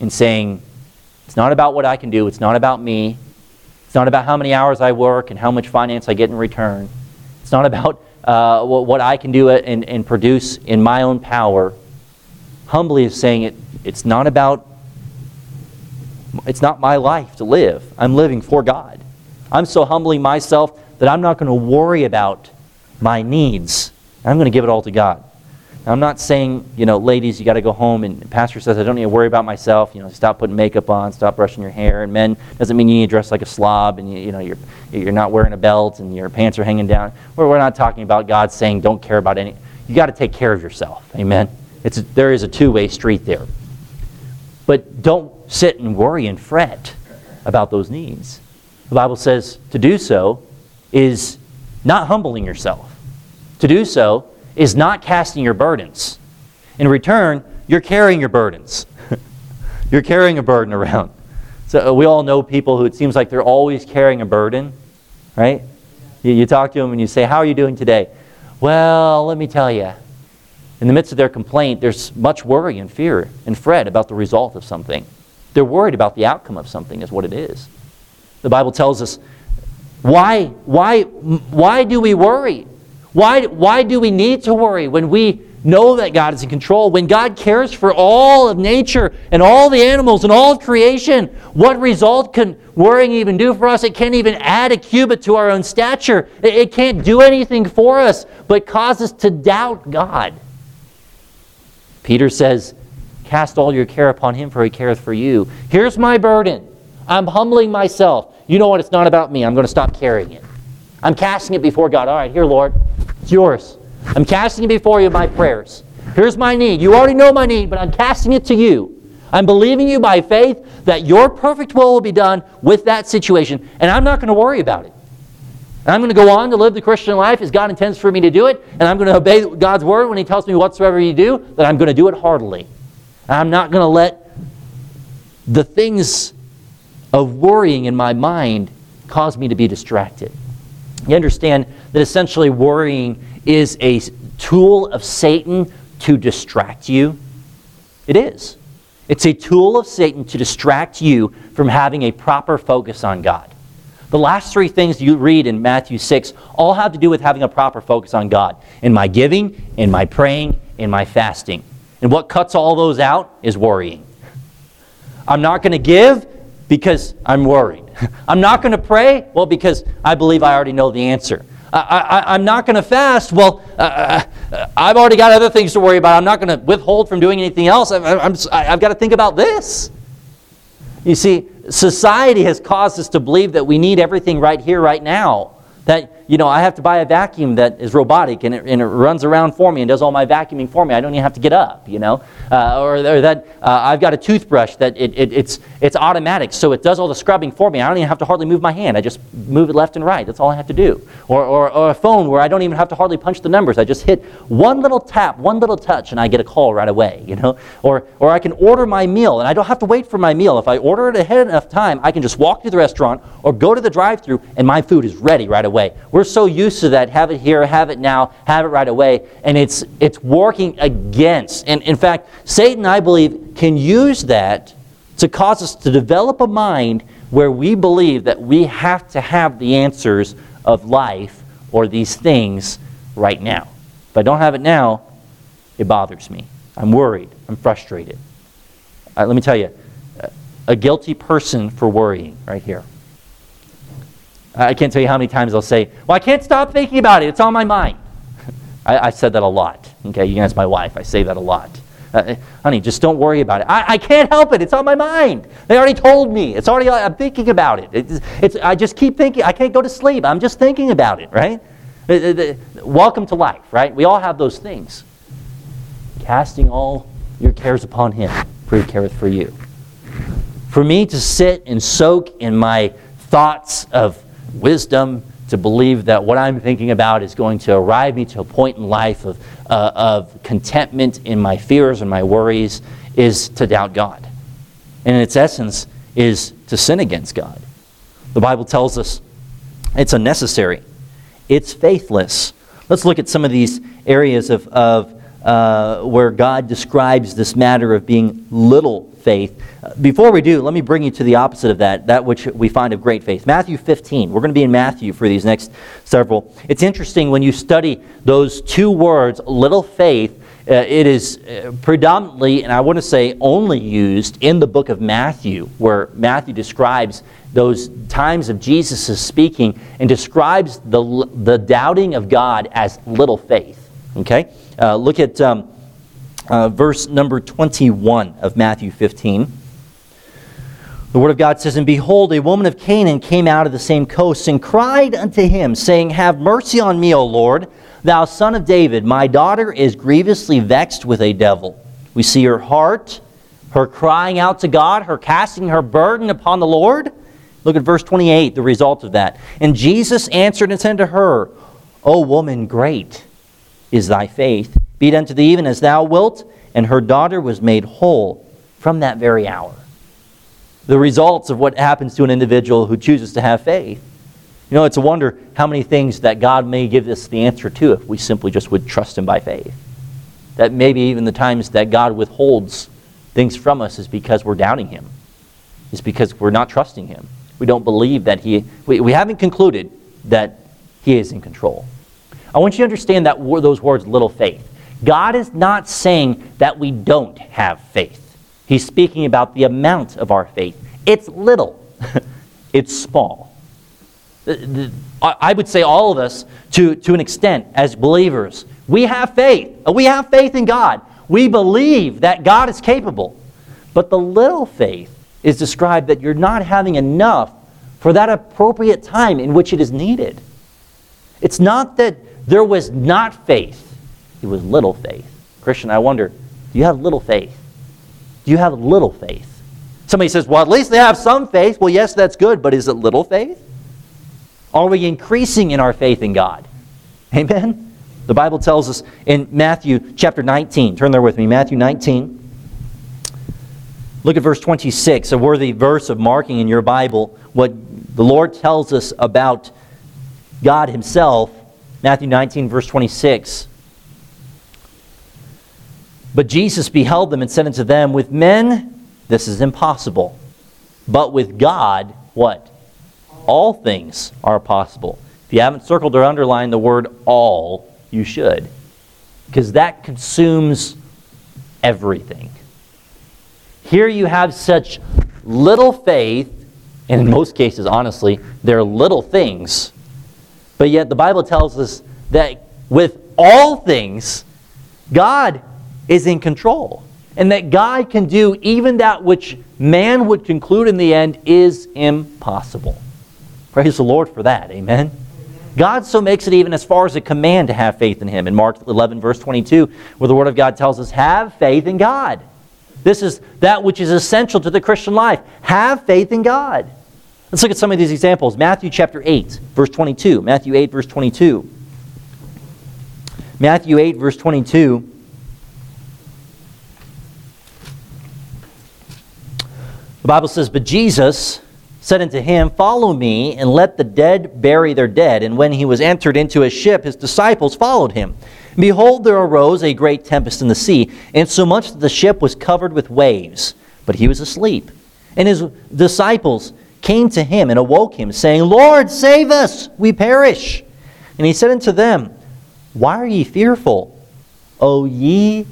[0.00, 0.62] and saying,
[1.26, 3.16] it's not about what I can do, it's not about me,
[3.86, 6.36] it's not about how many hours I work and how much finance I get in
[6.36, 6.88] return,
[7.42, 11.72] it's not about uh, what I can do and, and produce in my own power.
[12.66, 14.66] Humbly is saying it, it's not about,
[16.46, 17.82] it's not my life to live.
[17.98, 19.00] I'm living for God.
[19.50, 22.50] I'm so humbling myself that I'm not going to worry about
[23.00, 23.90] my needs.
[24.24, 25.24] I'm going to give it all to God.
[25.86, 28.76] Now, I'm not saying, you know, ladies, you got to go home and pastor says
[28.76, 29.94] I don't need to worry about myself.
[29.94, 32.02] You know, stop putting makeup on, stop brushing your hair.
[32.02, 34.40] And men doesn't mean you need to dress like a slob and you, you know
[34.40, 34.58] you're
[34.92, 37.12] you're not wearing a belt and your pants are hanging down.
[37.34, 39.56] We're, we're not talking about God saying don't care about any.
[39.88, 41.04] You got to take care of yourself.
[41.16, 41.48] Amen.
[41.82, 43.46] It's a, there is a two-way street there.
[44.66, 46.94] But don't sit and worry and fret
[47.44, 48.40] about those needs.
[48.90, 50.42] The Bible says to do so
[50.92, 51.38] is
[51.84, 52.94] not humbling yourself.
[53.60, 56.18] To do so is not casting your burdens.
[56.78, 58.86] In return, you're carrying your burdens.
[59.90, 61.10] you're carrying a burden around.
[61.66, 64.72] So uh, we all know people who it seems like they're always carrying a burden,
[65.36, 65.62] right?
[66.22, 68.08] You, you talk to them and you say, How are you doing today?
[68.60, 69.92] Well, let me tell you.
[70.80, 74.14] In the midst of their complaint, there's much worry and fear and fret about the
[74.14, 75.04] result of something.
[75.52, 77.68] They're worried about the outcome of something, is what it is.
[78.42, 79.18] The Bible tells us
[80.02, 82.66] why, why, why do we worry?
[83.12, 86.90] Why, why do we need to worry when we know that God is in control?
[86.90, 91.26] When God cares for all of nature and all the animals and all of creation,
[91.54, 93.82] what result can worrying even do for us?
[93.82, 96.28] It can't even add a cubit to our own stature.
[96.42, 100.34] It, it can't do anything for us but cause us to doubt God.
[102.02, 102.74] Peter says,
[103.24, 105.48] Cast all your care upon him, for he careth for you.
[105.68, 106.66] Here's my burden.
[107.06, 108.34] I'm humbling myself.
[108.48, 108.80] You know what?
[108.80, 109.44] It's not about me.
[109.44, 110.42] I'm going to stop carrying it.
[111.02, 112.08] I'm casting it before God.
[112.08, 112.74] All right, here, Lord.
[113.22, 113.76] It's yours.
[114.16, 115.82] I'm casting it before you my prayers.
[116.14, 116.80] Here's my need.
[116.80, 118.96] You already know my need, but I'm casting it to you.
[119.32, 123.68] I'm believing you by faith that your perfect will will be done with that situation,
[123.78, 124.92] and I'm not going to worry about it.
[125.86, 128.20] I'm going to go on to live the Christian life as God intends for me
[128.20, 131.00] to do it, and I'm going to obey God's word when He tells me whatsoever
[131.00, 132.66] you do, that I'm going to do it heartily.
[133.28, 134.30] I'm not going to let
[135.46, 136.32] the things
[137.12, 138.70] of worrying in my mind
[139.06, 140.32] cause me to be distracted.
[141.06, 144.00] You understand that essentially worrying is a
[144.38, 147.18] tool of Satan to distract you?
[148.06, 148.56] It is.
[149.08, 153.52] It's a tool of Satan to distract you from having a proper focus on God.
[154.10, 157.42] The last three things you read in Matthew 6 all have to do with having
[157.42, 161.62] a proper focus on God in my giving, in my praying, in my fasting.
[162.02, 164.04] And what cuts all those out is worrying.
[165.28, 166.26] I'm not going to give
[166.70, 167.84] because I'm worried.
[168.28, 171.44] I'm not going to pray, well, because I believe I already know the answer.
[171.72, 173.32] I, am not going to fast.
[173.32, 176.16] Well, uh, uh, I've already got other things to worry about.
[176.16, 177.92] I'm not going to withhold from doing anything else.
[177.92, 179.90] I'm, I've got to think about this.
[181.04, 185.02] You see, society has caused us to believe that we need everything right here, right
[185.02, 185.56] now.
[185.86, 188.80] That you know, I have to buy a vacuum that is robotic and it, and
[188.80, 190.94] it runs around for me and does all my vacuuming for me.
[190.94, 192.22] I don't even have to get up, you know.
[192.52, 196.52] Uh, or, or, that uh, I've got a toothbrush that it, it, it's, it's automatic,
[196.52, 197.80] so it does all the scrubbing for me.
[197.80, 198.96] I don't even have to hardly move my hand.
[198.96, 200.24] I just move it left and right.
[200.24, 201.04] That's all I have to do.
[201.26, 203.76] Or, or, or a phone where I don't even have to hardly punch the numbers.
[203.76, 206.88] I just hit one little tap, one little touch, and I get a call right
[206.88, 207.58] away, you know.
[207.82, 210.32] Or, or I can order my meal and I don't have to wait for my
[210.32, 210.60] meal.
[210.60, 213.52] If I order it ahead enough time, I can just walk to the restaurant or
[213.52, 215.92] go to the drive-through and my food is ready right away.
[216.12, 217.08] We're we're so used to that.
[217.08, 219.26] Have it here, have it now, have it right away.
[219.42, 221.66] And it's, it's working against.
[221.66, 224.74] And in fact, Satan, I believe, can use that
[225.16, 229.58] to cause us to develop a mind where we believe that we have to have
[229.58, 230.34] the answers
[230.66, 232.78] of life or these things
[233.16, 233.66] right now.
[234.10, 235.00] If I don't have it now,
[235.78, 236.44] it bothers me.
[236.76, 237.30] I'm worried.
[237.48, 238.18] I'm frustrated.
[239.16, 239.70] Uh, let me tell you,
[240.68, 242.84] a guilty person for worrying right here.
[244.60, 247.22] I can't tell you how many times they'll say, Well, I can't stop thinking about
[247.22, 247.28] it.
[247.28, 247.98] It's on my mind.
[248.86, 249.92] I, I said that a lot.
[250.06, 250.96] Okay, you can ask my wife.
[250.96, 251.70] I say that a lot.
[252.12, 253.66] Uh, honey, just don't worry about it.
[253.68, 254.60] I, I can't help it.
[254.60, 255.46] It's on my mind.
[255.68, 256.56] They already told me.
[256.56, 257.88] It's already, I'm thinking about it.
[257.92, 259.44] It's, it's, I just keep thinking.
[259.44, 260.24] I can't go to sleep.
[260.24, 261.60] I'm just thinking about it, right?
[262.08, 263.94] Uh, uh, welcome to life, right?
[263.94, 265.04] We all have those things.
[266.24, 268.30] Casting all your cares upon Him,
[268.66, 269.54] for He careth for you.
[270.68, 272.88] For me to sit and soak in my
[273.28, 274.20] thoughts of
[274.54, 278.44] wisdom to believe that what I'm thinking about is going to arrive me to a
[278.44, 282.82] point in life of, uh, of contentment in my fears and my worries
[283.16, 284.26] is to doubt God.
[285.04, 287.60] And in its essence is to sin against God.
[288.32, 289.20] The Bible tells us
[289.96, 290.82] it's unnecessary,
[291.48, 292.52] it's faithless.
[292.88, 297.94] Let's look at some of these areas of, of uh, where God describes this matter
[297.94, 299.62] of being little faith.
[300.00, 302.68] Before we do, let me bring you to the opposite of that, that which we
[302.68, 303.46] find of great faith.
[303.46, 304.30] Matthew 15.
[304.30, 305.70] We're going to be in Matthew for these next
[306.04, 306.54] several.
[306.68, 310.36] It's interesting when you study those two words, little faith,
[310.68, 314.88] uh, it is uh, predominantly, and I want to say only used in the book
[314.88, 322.14] of Matthew, where Matthew describes those times of Jesus' speaking and describes the, the doubting
[322.14, 323.90] of God as little faith.
[324.16, 324.52] Okay?
[324.78, 325.68] Uh, look at um,
[326.50, 329.50] uh, verse number 21 of Matthew 15.
[331.12, 333.78] The Word of God says, And behold, a woman of Canaan came out of the
[333.78, 337.68] same coast and cried unto him, saying, Have mercy on me, O Lord,
[338.02, 339.04] thou son of David.
[339.04, 341.80] My daughter is grievously vexed with a devil.
[342.14, 343.20] We see her heart,
[343.70, 347.12] her crying out to God, her casting her burden upon the Lord.
[347.62, 349.38] Look at verse 28, the result of that.
[349.60, 351.50] And Jesus answered and said to her,
[352.02, 353.24] O woman, great
[353.92, 356.48] is thy faith be it unto thee even as thou wilt.
[356.72, 358.46] And her daughter was made whole
[358.78, 359.74] from that very hour.
[360.86, 364.00] The results of what happens to an individual who chooses to have faith.
[364.70, 367.70] You know, it's a wonder how many things that God may give us the answer
[367.70, 369.74] to if we simply just would trust Him by faith.
[370.56, 372.88] That maybe even the times that God withholds
[373.34, 375.06] things from us is because we're doubting Him,
[375.90, 377.26] it's because we're not trusting Him.
[377.58, 379.90] We don't believe that He, we, we haven't concluded
[380.26, 380.60] that
[381.02, 381.84] He is in control.
[382.54, 384.69] I want you to understand that those words, little faith.
[385.04, 388.36] God is not saying that we don't have faith.
[388.66, 390.76] He's speaking about the amount of our faith.
[391.06, 391.84] It's little,
[392.72, 393.52] it's small.
[395.22, 399.76] I would say all of us, to, to an extent, as believers, we have faith.
[399.86, 401.00] Uh, we have faith in God.
[401.28, 403.36] We believe that God is capable.
[403.94, 407.52] But the little faith is described that you're not having enough
[408.00, 410.40] for that appropriate time in which it is needed.
[411.40, 413.89] It's not that there was not faith
[414.42, 415.26] it was little faith.
[415.60, 417.56] Christian, I wonder, do you have little faith?
[418.44, 419.46] Do you have little faith?
[420.06, 421.80] Somebody says, well, at least they have some faith.
[421.80, 423.62] Well, yes, that's good, but is it little faith?
[424.72, 426.66] Are we increasing in our faith in God?
[427.34, 427.92] Amen?
[428.26, 432.38] The Bible tells us in Matthew chapter 19, turn there with me, Matthew 19.
[434.22, 437.72] Look at verse 26, a worthy verse of marking in your Bible what
[438.16, 439.70] the Lord tells us about
[440.62, 441.50] God Himself.
[442.02, 443.66] Matthew 19, verse 26.
[446.34, 450.38] But Jesus beheld them and said unto them, With men this is impossible,
[451.06, 452.70] but with God, what?
[453.46, 455.18] All things are possible.
[455.46, 458.68] If you haven't circled or underlined the word all, you should,
[459.46, 460.96] because that consumes
[461.82, 462.50] everything.
[463.84, 465.00] Here you have such
[465.42, 466.48] little faith,
[467.08, 469.92] and in most cases, honestly, they're little things,
[470.78, 474.44] but yet the Bible tells us that with all things,
[475.12, 475.60] God
[476.10, 477.02] is in control.
[477.36, 481.86] And that God can do even that which man would conclude in the end is
[481.94, 483.00] impossible.
[483.72, 484.70] Praise the Lord for that.
[484.72, 485.12] Amen.
[485.76, 488.48] God so makes it even as far as a command to have faith in Him.
[488.48, 489.86] In Mark 11, verse 22,
[490.18, 492.40] where the Word of God tells us, Have faith in God.
[493.04, 495.40] This is that which is essential to the Christian life.
[495.62, 496.90] Have faith in God.
[497.52, 498.56] Let's look at some of these examples.
[498.56, 500.42] Matthew chapter 8, verse 22.
[500.42, 501.68] Matthew 8, verse 22.
[503.60, 505.19] Matthew 8, verse 22.
[510.22, 511.60] The Bible says, But Jesus
[512.00, 515.42] said unto him, Follow me, and let the dead bury their dead.
[515.42, 518.36] And when he was entered into a ship, his disciples followed him.
[518.72, 522.54] And behold, there arose a great tempest in the sea, insomuch that the ship was
[522.54, 523.74] covered with waves.
[524.06, 524.90] But he was asleep.
[525.36, 525.62] And his
[525.94, 530.82] disciples came to him and awoke him, saying, Lord, save us, we perish.
[531.38, 532.34] And he said unto them,
[532.92, 534.18] Why are ye fearful,
[534.80, 535.66] O ye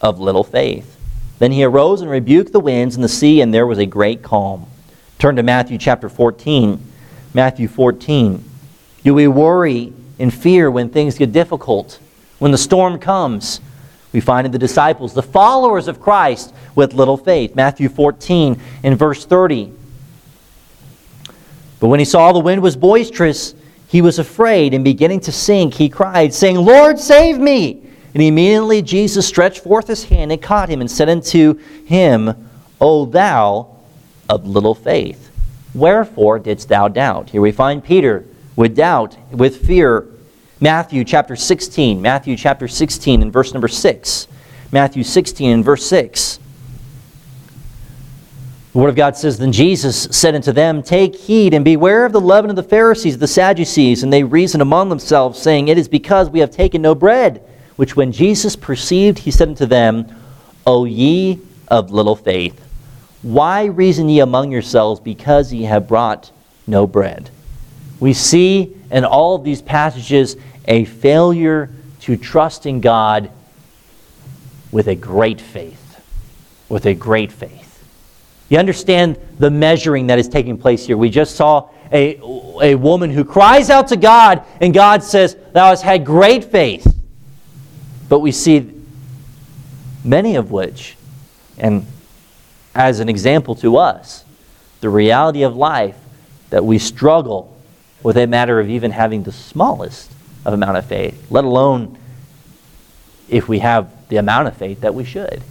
[0.00, 0.97] of little faith?
[1.38, 4.22] Then he arose and rebuked the winds and the sea, and there was a great
[4.22, 4.66] calm.
[5.18, 6.82] Turn to Matthew chapter 14.
[7.34, 8.44] Matthew 14.
[9.04, 12.00] Do we worry and fear when things get difficult?
[12.38, 13.60] When the storm comes?
[14.12, 17.54] We find in the disciples, the followers of Christ, with little faith.
[17.54, 19.72] Matthew 14 and verse 30.
[21.80, 23.54] But when he saw the wind was boisterous,
[23.86, 27.87] he was afraid, and beginning to sink, he cried, saying, Lord, save me!
[28.14, 32.48] And immediately Jesus stretched forth his hand and caught him and said unto him,
[32.80, 33.76] O thou
[34.28, 35.30] of little faith.
[35.74, 37.30] Wherefore didst thou doubt?
[37.30, 38.24] Here we find Peter
[38.56, 40.06] with doubt, with fear.
[40.60, 44.26] Matthew chapter 16, Matthew chapter 16 and verse number 6.
[44.72, 46.40] Matthew 16 and verse 6.
[48.72, 52.12] The Word of God says, Then Jesus said unto them, Take heed and beware of
[52.12, 54.02] the leaven of the Pharisees, the Sadducees.
[54.02, 57.47] And they reasoned among themselves, saying, It is because we have taken no bread.
[57.78, 60.12] Which when Jesus perceived, he said unto them,
[60.66, 61.38] O ye
[61.68, 62.60] of little faith,
[63.22, 66.32] why reason ye among yourselves because ye have brought
[66.66, 67.30] no bread?
[68.00, 73.30] We see in all of these passages a failure to trust in God
[74.72, 76.00] with a great faith.
[76.68, 77.80] With a great faith.
[78.48, 80.96] You understand the measuring that is taking place here.
[80.96, 82.20] We just saw a,
[82.60, 86.97] a woman who cries out to God, and God says, Thou hast had great faith.
[88.08, 88.72] But we see
[90.04, 90.96] many of which,
[91.58, 91.86] and
[92.74, 94.24] as an example to us
[94.80, 95.96] the reality of life
[96.50, 97.54] that we struggle
[98.02, 100.10] with a matter of even having the smallest
[100.44, 101.98] of amount of faith, let alone
[103.28, 105.42] if we have the amount of faith that we should.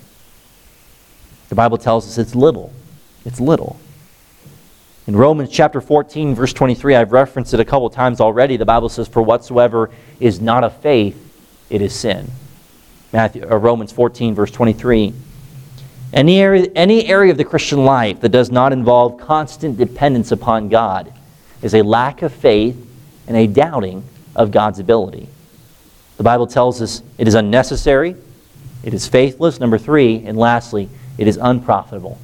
[1.50, 2.74] The Bible tells us it's little.
[3.26, 3.80] It's little.
[5.06, 8.58] In Romans chapter 14, verse 23, I've referenced it a couple times already.
[8.58, 9.90] The Bible says, For whatsoever
[10.20, 11.24] is not of faith,
[11.70, 12.30] it is sin.
[13.14, 15.14] Matthew, uh, Romans 14, verse 23.
[16.14, 20.70] Any area, any area of the Christian life that does not involve constant dependence upon
[20.70, 21.14] God
[21.62, 22.76] is a lack of faith
[23.28, 24.04] and a doubting
[24.36, 25.28] of God's ability.
[26.18, 28.16] The Bible tells us it is unnecessary,
[28.84, 32.20] it is faithless, number three, and lastly, it is unprofitable.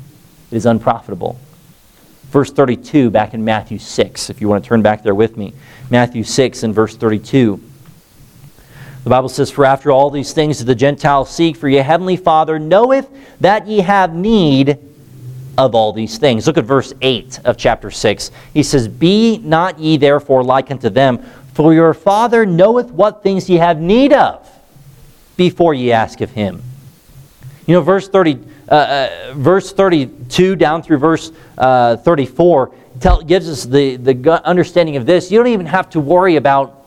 [0.52, 1.40] It is unprofitable.
[2.30, 5.54] Verse 32, back in Matthew 6, if you want to turn back there with me.
[5.90, 7.62] Matthew 6 and verse 32.
[9.04, 12.16] The Bible says, For after all these things do the Gentiles seek, for your heavenly
[12.16, 13.10] Father knoweth
[13.42, 14.78] that ye have need
[15.58, 16.48] of all these things.
[16.48, 18.32] Look at verse 8 of chapter 6.
[18.54, 21.20] He says, Be not ye therefore like unto them,
[21.54, 24.50] for your Father knoweth what things ye have need of
[25.36, 26.62] before ye ask of him.
[27.68, 28.40] You know, verse 30,
[28.70, 34.96] uh, uh, verse 32 down through verse uh, 34 tell, gives us the, the understanding
[34.96, 35.32] of this.
[35.32, 36.83] You don't even have to worry about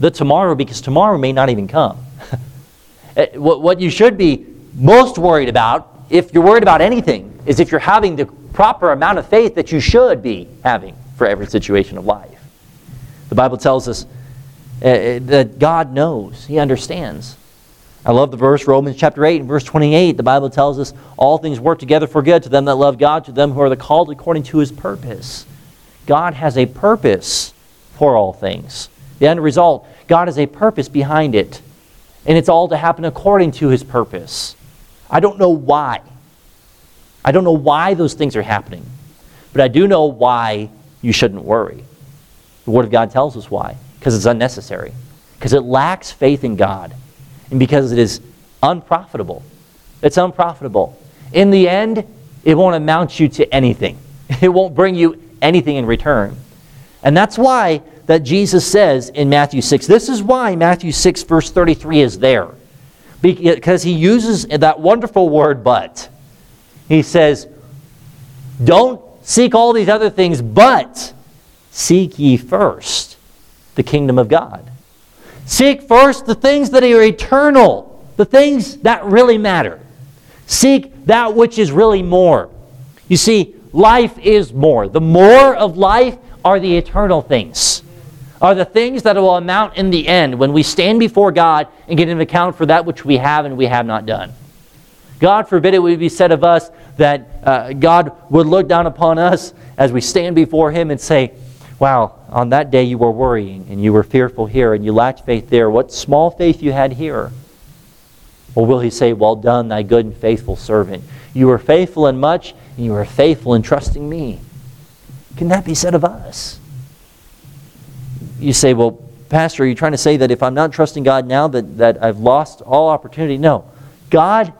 [0.00, 2.04] the tomorrow because tomorrow may not even come.
[3.16, 7.72] Eh, what you should be most worried about, if you're worried about anything, is if
[7.72, 11.98] you're having the proper amount of faith that you should be having for every situation
[11.98, 12.40] of life.
[13.28, 17.36] The Bible tells us uh, that God knows, He understands.
[18.06, 20.16] I love the verse, Romans chapter 8 and verse 28.
[20.16, 23.24] The Bible tells us all things work together for good to them that love God,
[23.26, 25.46] to them who are the called according to His purpose.
[26.06, 27.52] God has a purpose
[27.94, 28.88] for all things.
[29.20, 31.62] The end result, God has a purpose behind it.
[32.26, 34.56] And it's all to happen according to his purpose.
[35.08, 36.00] I don't know why.
[37.24, 38.84] I don't know why those things are happening.
[39.52, 40.70] But I do know why
[41.02, 41.84] you shouldn't worry.
[42.64, 43.76] The Word of God tells us why.
[43.98, 44.92] Because it's unnecessary.
[45.38, 46.94] Because it lacks faith in God.
[47.50, 48.20] And because it is
[48.62, 49.42] unprofitable.
[50.02, 50.98] It's unprofitable.
[51.32, 52.06] In the end,
[52.44, 53.98] it won't amount you to anything.
[54.40, 56.36] It won't bring you anything in return.
[57.02, 59.86] And that's why that Jesus says in Matthew 6.
[59.86, 62.48] This is why Matthew 6, verse 33 is there.
[63.22, 66.08] Because he uses that wonderful word, but.
[66.88, 67.46] He says,
[68.64, 71.12] Don't seek all these other things, but
[71.70, 73.16] seek ye first
[73.76, 74.68] the kingdom of God.
[75.46, 79.78] Seek first the things that are eternal, the things that really matter.
[80.48, 82.50] Seek that which is really more.
[83.06, 84.88] You see, life is more.
[84.88, 87.84] The more of life are the eternal things,
[88.40, 91.96] are the things that will amount in the end when we stand before God and
[91.96, 94.32] get an account for that which we have and we have not done.
[95.18, 99.18] God forbid it would be said of us that uh, God would look down upon
[99.18, 101.32] us as we stand before Him and say,
[101.78, 105.24] Wow, on that day you were worrying and you were fearful here and you lacked
[105.24, 105.70] faith there.
[105.70, 107.32] What small faith you had here.
[108.54, 111.04] Or will He say, Well done, thy good and faithful servant?
[111.34, 114.40] You were faithful in much, and you were faithful in trusting me.
[115.36, 116.59] Can that be said of us?
[118.40, 121.26] You say, Well, Pastor, are you trying to say that if I'm not trusting God
[121.26, 123.38] now that, that I've lost all opportunity?
[123.38, 123.70] No.
[124.10, 124.52] God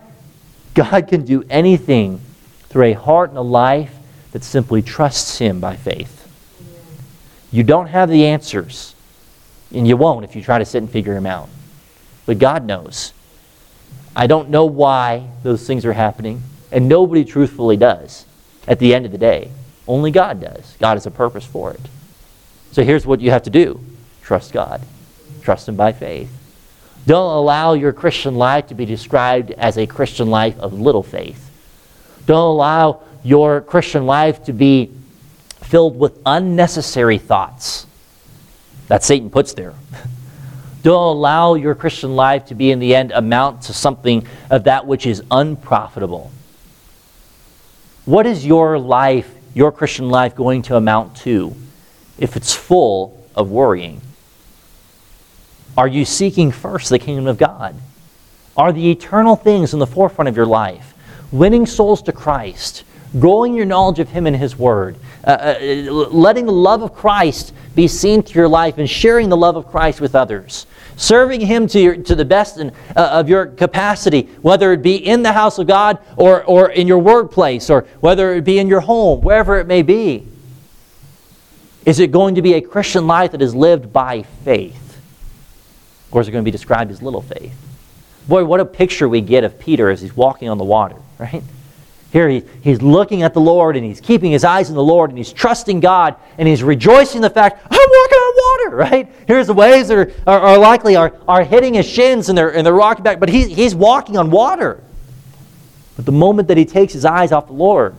[0.74, 2.20] God can do anything
[2.68, 3.94] through a heart and a life
[4.32, 6.16] that simply trusts Him by faith.
[7.50, 8.94] You don't have the answers,
[9.74, 11.48] and you won't if you try to sit and figure them out.
[12.26, 13.12] But God knows.
[14.14, 18.24] I don't know why those things are happening, and nobody truthfully does
[18.68, 19.50] at the end of the day.
[19.88, 20.76] Only God does.
[20.78, 21.80] God has a purpose for it.
[22.72, 23.80] So here's what you have to do
[24.22, 24.80] trust God,
[25.42, 26.30] trust Him by faith.
[27.06, 31.50] Don't allow your Christian life to be described as a Christian life of little faith.
[32.26, 34.90] Don't allow your Christian life to be
[35.62, 37.86] filled with unnecessary thoughts
[38.88, 39.74] that Satan puts there.
[40.82, 44.86] Don't allow your Christian life to be, in the end, amount to something of that
[44.86, 46.30] which is unprofitable.
[48.04, 51.54] What is your life, your Christian life, going to amount to
[52.20, 54.00] if it's full of worrying?
[55.76, 57.74] Are you seeking first the kingdom of God?
[58.56, 60.94] Are the eternal things in the forefront of your life?
[61.32, 62.84] Winning souls to Christ,
[63.18, 67.54] growing your knowledge of Him and His Word, uh, uh, letting the love of Christ
[67.74, 70.66] be seen through your life, and sharing the love of Christ with others.
[70.96, 74.96] Serving Him to, your, to the best in, uh, of your capacity, whether it be
[74.96, 78.66] in the house of God or, or in your workplace, or whether it be in
[78.66, 80.26] your home, wherever it may be.
[81.84, 84.98] Is it going to be a Christian life that is lived by faith?
[86.10, 87.54] Or is it going to be described as little faith?
[88.28, 91.42] Boy, what a picture we get of Peter as he's walking on the water, right?
[92.12, 95.10] Here he, he's looking at the Lord and he's keeping his eyes on the Lord
[95.10, 99.12] and he's trusting God and he's rejoicing in the fact, I'm walking on water, right?
[99.26, 102.54] Here's the waves that are, are, are likely are, are hitting his shins and they're,
[102.54, 104.82] and they're rocking back, but he's, he's walking on water.
[105.94, 107.94] But the moment that he takes his eyes off the Lord,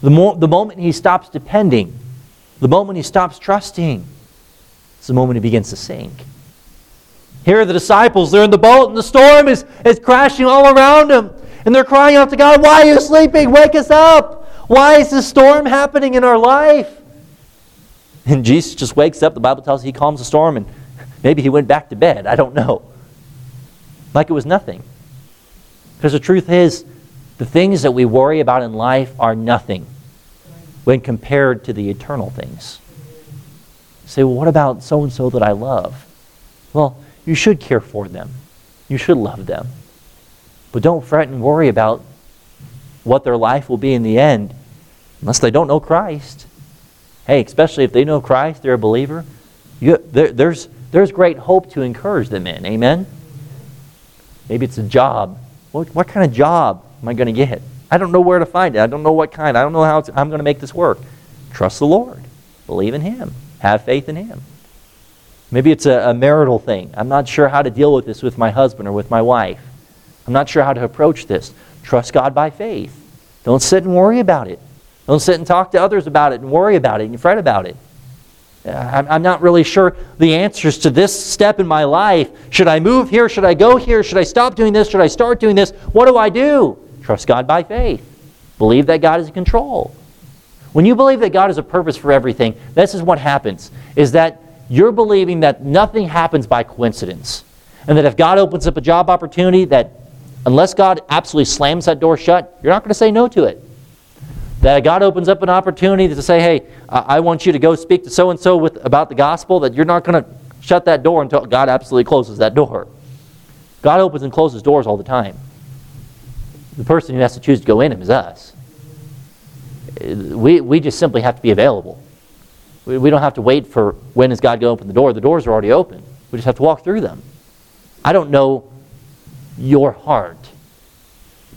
[0.00, 1.98] the, mo- the moment he stops depending,
[2.62, 4.06] the moment he stops trusting,
[4.98, 6.12] it's the moment he begins to sink.
[7.44, 8.30] Here are the disciples.
[8.30, 11.32] They're in the boat, and the storm is, is crashing all around them.
[11.64, 13.50] And they're crying out to God, Why are you sleeping?
[13.50, 14.48] Wake us up.
[14.68, 17.00] Why is this storm happening in our life?
[18.26, 19.34] And Jesus just wakes up.
[19.34, 20.66] The Bible tells us he calms the storm, and
[21.24, 22.28] maybe he went back to bed.
[22.28, 22.82] I don't know.
[24.14, 24.84] Like it was nothing.
[25.96, 26.84] Because the truth is,
[27.38, 29.84] the things that we worry about in life are nothing
[30.84, 32.78] when compared to the eternal things.
[34.02, 36.06] You say, well, what about so and so that I love?
[36.72, 38.30] Well, you should care for them.
[38.88, 39.68] You should love them.
[40.72, 42.02] But don't fret and worry about
[43.04, 44.54] what their life will be in the end
[45.20, 46.46] unless they don't know Christ.
[47.26, 49.24] Hey, especially if they know Christ, they're a believer,
[49.80, 52.66] you, there, there's, there's great hope to encourage them in.
[52.66, 53.06] Amen?
[54.48, 55.38] Maybe it's a job.
[55.70, 57.62] What, what kind of job am I going to get?
[57.92, 58.78] I don't know where to find it.
[58.78, 59.54] I don't know what kind.
[59.56, 60.96] I don't know how I'm going to make this work.
[61.52, 62.24] Trust the Lord.
[62.66, 63.34] Believe in Him.
[63.58, 64.40] Have faith in Him.
[65.50, 66.90] Maybe it's a, a marital thing.
[66.96, 69.60] I'm not sure how to deal with this with my husband or with my wife.
[70.26, 71.52] I'm not sure how to approach this.
[71.82, 72.98] Trust God by faith.
[73.44, 74.58] Don't sit and worry about it.
[75.06, 77.66] Don't sit and talk to others about it and worry about it and fret about
[77.66, 77.76] it.
[78.64, 82.30] Uh, I'm not really sure the answers to this step in my life.
[82.50, 83.28] Should I move here?
[83.28, 84.02] Should I go here?
[84.02, 84.88] Should I stop doing this?
[84.88, 85.72] Should I start doing this?
[85.92, 86.78] What do I do?
[87.02, 88.08] Trust God by faith.
[88.58, 89.94] Believe that God is in control.
[90.72, 93.70] When you believe that God has a purpose for everything, this is what happens.
[93.96, 97.44] Is that you're believing that nothing happens by coincidence.
[97.86, 99.90] And that if God opens up a job opportunity, that
[100.46, 103.62] unless God absolutely slams that door shut, you're not going to say no to it.
[104.60, 108.04] That God opens up an opportunity to say, hey, I want you to go speak
[108.04, 110.30] to so and so about the gospel, that you're not going to
[110.60, 112.86] shut that door until God absolutely closes that door.
[113.82, 115.36] God opens and closes doors all the time.
[116.76, 118.52] The person who has to choose to go in him is us.
[120.00, 122.02] We, we just simply have to be available.
[122.86, 125.12] We we don't have to wait for when is God going to open the door.
[125.12, 126.02] The doors are already open.
[126.30, 127.22] We just have to walk through them.
[128.04, 128.70] I don't know
[129.58, 130.48] your heart.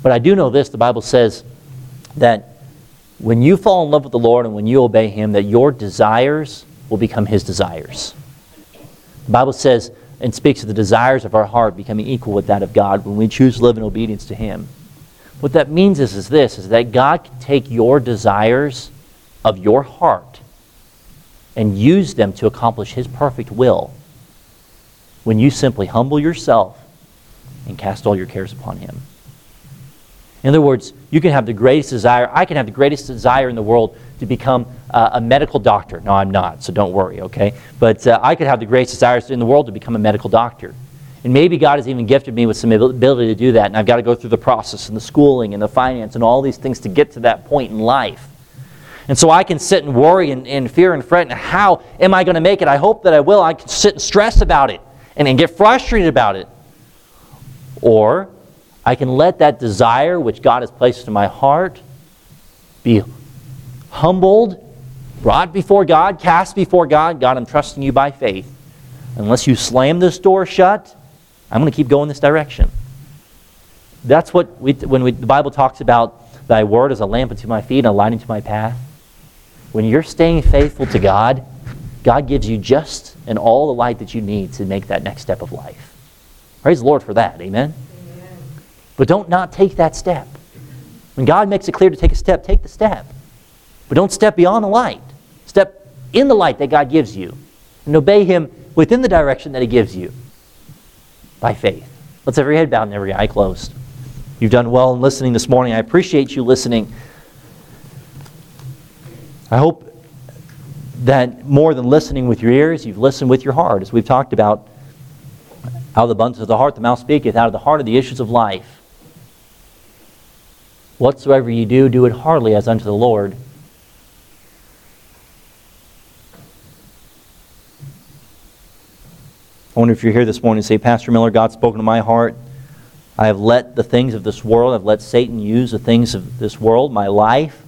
[0.04, 1.44] But I do know this the Bible says
[2.18, 2.50] that
[3.18, 5.72] when you fall in love with the Lord and when you obey Him, that your
[5.72, 8.14] desires will become His desires.
[9.26, 12.64] The Bible says and speaks of the desires of our heart becoming equal with that
[12.64, 14.68] of God when we choose to live in obedience to Him.
[15.40, 18.90] What that means is, is this is that God can take your desires
[19.44, 20.40] of your heart
[21.56, 23.94] and use them to accomplish His perfect will
[25.24, 26.80] when you simply humble yourself
[27.68, 29.02] and cast all your cares upon Him.
[30.44, 33.50] In other words, you can have the greatest desire, I can have the greatest desire
[33.50, 36.02] in the world to become uh, a medical doctor.
[36.02, 37.56] No, I'm not, so don't worry, okay?
[37.80, 40.30] But uh, I could have the greatest desires in the world to become a medical
[40.30, 40.76] doctor.
[41.26, 43.88] And maybe God has even gifted me with some ability to do that, and I've
[43.88, 46.58] got to go through the process and the schooling and the finance and all these
[46.58, 48.28] things to get to that point in life.
[49.08, 52.14] And so I can sit and worry and, and fear and fret, and how am
[52.14, 52.68] I going to make it?
[52.68, 53.42] I hope that I will.
[53.42, 54.82] I can sit and stress about it
[55.16, 56.48] and, and get frustrated about it.
[57.82, 58.30] Or
[58.86, 61.82] I can let that desire which God has placed in my heart
[62.84, 63.02] be
[63.90, 64.64] humbled,
[65.24, 67.20] brought before God, cast before God.
[67.20, 68.48] God, I'm trusting you by faith.
[69.16, 70.96] Unless you slam this door shut,
[71.56, 72.70] I'm going to keep going this direction.
[74.04, 77.48] That's what we, when we, the Bible talks about thy word as a lamp unto
[77.48, 78.78] my feet and a light unto my path.
[79.72, 81.46] When you're staying faithful to God,
[82.04, 85.22] God gives you just and all the light that you need to make that next
[85.22, 85.96] step of life.
[86.62, 87.40] Praise the Lord for that.
[87.40, 87.74] Amen.
[88.98, 90.28] But don't not take that step.
[91.14, 93.06] When God makes it clear to take a step, take the step.
[93.88, 95.02] But don't step beyond the light.
[95.46, 97.38] Step in the light that God gives you
[97.86, 100.12] and obey Him within the direction that He gives you
[101.40, 101.88] by faith.
[102.26, 103.74] Let's every head bowed and every eye closed.
[104.40, 105.74] You've done well in listening this morning.
[105.74, 106.92] I appreciate you listening.
[109.52, 109.84] I hope
[111.04, 114.34] that more than listening with your ears, you've listened with your heart, as we've talked
[114.34, 114.68] about.
[115.96, 117.36] Out of the abundance of the heart, the mouth speaketh.
[117.36, 118.82] Out of the heart of the issues of life.
[120.98, 123.36] Whatsoever you do, do it heartily as unto the Lord.
[129.76, 132.00] I wonder if you're here this morning and say, Pastor Miller, God's spoken to my
[132.00, 132.34] heart.
[133.18, 136.40] I have let the things of this world, I've let Satan use the things of
[136.40, 137.62] this world, my life,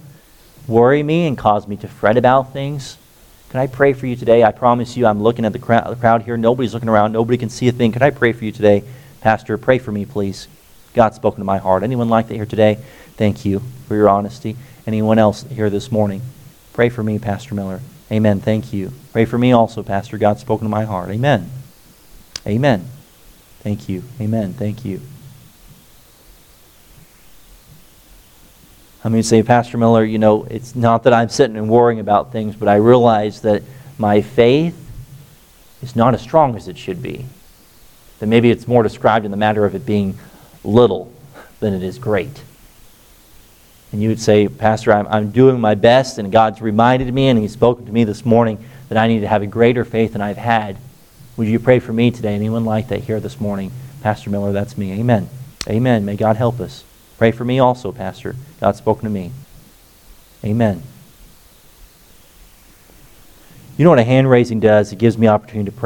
[0.66, 2.96] worry me and cause me to fret about things.
[3.50, 4.42] Can I pray for you today?
[4.42, 6.38] I promise you, I'm looking at the crowd, the crowd here.
[6.38, 7.12] Nobody's looking around.
[7.12, 7.92] Nobody can see a thing.
[7.92, 8.84] Can I pray for you today?
[9.20, 10.48] Pastor, pray for me, please.
[10.94, 11.82] God's spoken to my heart.
[11.82, 12.76] Anyone like that here today?
[13.16, 14.56] Thank you for your honesty.
[14.86, 16.22] Anyone else here this morning?
[16.72, 17.80] Pray for me, Pastor Miller.
[18.10, 18.40] Amen.
[18.40, 18.92] Thank you.
[19.12, 20.16] Pray for me also, Pastor.
[20.16, 21.10] God's spoken to my heart.
[21.10, 21.50] Amen.
[22.48, 22.88] Amen.
[23.60, 24.02] Thank you.
[24.20, 24.54] Amen.
[24.54, 25.00] Thank you.
[29.04, 32.32] I mean, say, Pastor Miller, you know, it's not that I'm sitting and worrying about
[32.32, 33.62] things, but I realize that
[33.98, 34.76] my faith
[35.82, 37.26] is not as strong as it should be.
[38.18, 40.18] That maybe it's more described in the matter of it being
[40.64, 41.12] little
[41.60, 42.42] than it is great.
[43.92, 47.38] And you would say, Pastor, I'm, I'm doing my best, and God's reminded me, and
[47.38, 50.20] He's spoken to me this morning that I need to have a greater faith than
[50.20, 50.76] I've had.
[51.38, 52.34] Would you pray for me today?
[52.34, 53.70] Anyone like that here this morning?
[54.02, 54.90] Pastor Miller, that's me.
[54.94, 55.28] Amen.
[55.68, 56.04] Amen.
[56.04, 56.82] May God help us.
[57.16, 58.34] Pray for me also, Pastor.
[58.60, 59.30] God's spoken to me.
[60.44, 60.82] Amen.
[63.76, 64.92] You know what a hand raising does?
[64.92, 65.76] It gives me opportunity to pray.